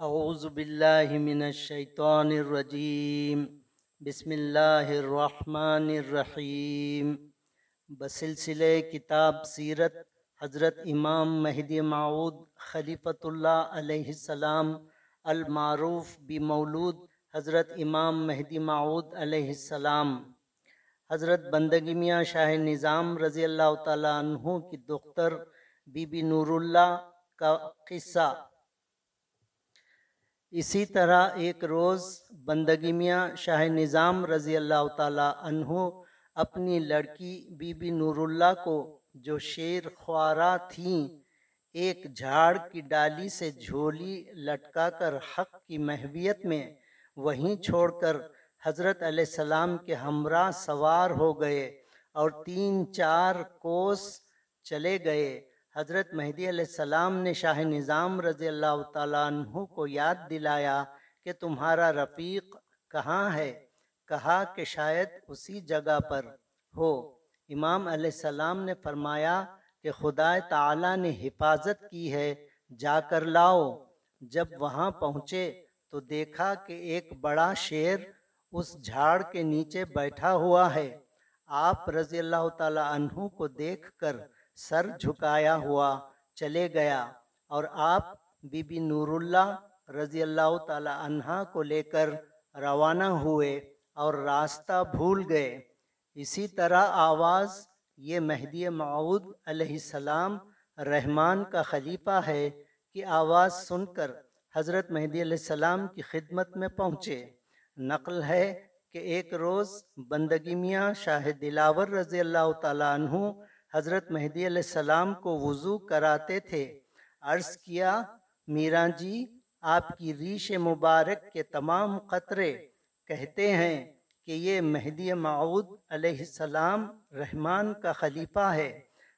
[0.00, 3.44] اعوذ باللہ من الشیطان الرجیم
[4.00, 7.14] بسم اللہ الرحمن الرحیم
[7.90, 9.96] بسلسلہ کتاب سیرت
[10.40, 12.34] حضرت امام مہدی معود
[12.66, 14.72] خلیفۃ اللہ علیہ السلام
[15.24, 17.04] المعروف بمولود
[17.34, 20.16] حضرت امام مہدی معود علیہ السلام.
[21.10, 25.34] حضرت بندگی میاں شاہ نظام رضی اللہ تعالیٰ عنہ کی دختر
[25.94, 26.96] بی بی نور اللہ
[27.38, 27.56] کا
[27.88, 28.28] قصہ
[30.52, 32.02] اسی طرح ایک روز
[32.44, 35.88] بندگی میاں شاہ نظام رضی اللہ تعالیٰ عنہ
[36.34, 41.08] اپنی لڑکی بی بی نور اللہ کو جو شیر خوارہ تھیں،
[41.72, 46.74] ایک جھاڑ کی ڈالی سے جھولی لٹکا کر حق کی محویت میں
[47.16, 48.16] وہیں چھوڑ کر
[48.62, 51.66] حضرت علیہ السلام کے ہمراہ سوار ہو گئے
[52.14, 54.00] اور تین چار کوس
[54.66, 55.47] چلے گئے۔
[55.78, 60.84] حضرت مہدی علیہ السلام نے شاہ نظام رضی اللہ تعالیٰ عنہ کو یاد دلایا
[61.24, 62.56] کہ تمہارا رفیق
[62.90, 63.66] کہاں ہے؟
[64.06, 66.24] کہا کہ شاید اسی جگہ پر
[66.76, 67.08] ہو۔
[67.48, 69.44] امام علیہ السلام نے فرمایا
[69.82, 72.34] کہ خدا تعالیٰ نے حفاظت کی ہے،
[72.78, 73.84] جا کر لاؤ۔
[74.20, 77.98] جب وہاں پہنچے تو دیکھا کہ ایک بڑا شیر
[78.52, 80.98] اس جھاڑ کے نیچے بیٹھا ہوا ہے۔
[81.46, 84.16] آپ رضی اللہ تعالیٰ عنہ کو دیکھ کر
[84.58, 85.98] سر جھکایا ہوا
[86.34, 87.00] چلے گیا
[87.50, 89.54] اور آپ بی بی نور اللہ
[89.90, 92.10] رضی اللہ تعالی عنہ کو لے کر
[92.54, 93.56] روانہ ہوئے
[93.92, 95.60] اور راستہ بھول گئے۔
[96.16, 97.58] اسی طرح آواز
[97.98, 100.38] یہ مہدی معود علیہ السلام
[100.78, 102.50] رحمان کا خلیفہ ہے
[102.94, 104.10] کہ آواز سن کر
[104.54, 107.24] حضرت مہدی علیہ السلام کی خدمت میں پہنچے۔
[107.76, 108.46] نقل ہے
[108.92, 109.70] کہ ایک روز
[110.10, 113.30] بندگی میاں شاہ دلاور رضی اللہ تعالیٰ عنہ
[113.72, 116.64] حضرت مہدی علیہ السلام کو وضو کراتے تھے،
[117.22, 118.00] عرض کیا،
[118.48, 119.26] میرا جی
[119.62, 122.52] آپ کی ریش مبارک کے تمام قطرے
[123.10, 123.84] کہتے ہیں
[124.26, 128.70] کہ یہ مہدی معود علیہ السلام رحمان کا خلیفہ ہے۔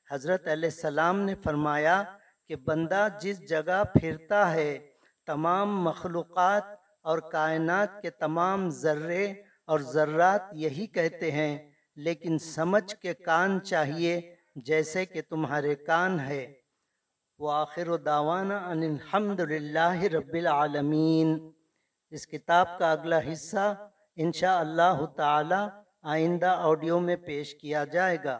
[0.09, 2.03] حضرت علیہ السلام نے فرمایا
[2.51, 4.79] کہ بندہ جس جگہ پھرتا ہے،
[5.27, 6.65] تمام مخلوقات
[7.03, 9.25] اور کائنات کے تمام ذرے
[9.65, 11.57] اور ذرات یہی کہتے ہیں،
[11.97, 14.21] لیکن سمجھ کے کان چاہیے
[14.55, 16.55] جیسے کہ تمہارے کان ہے۔
[17.39, 21.51] وآخر دعوانا ان الحمد للہ رب العالمین۔
[22.11, 25.69] اس کتاب کا اگلا حصہ انشاء اللہ تعالی
[26.03, 28.39] آئندہ آڈیو میں پیش کیا جائے گا۔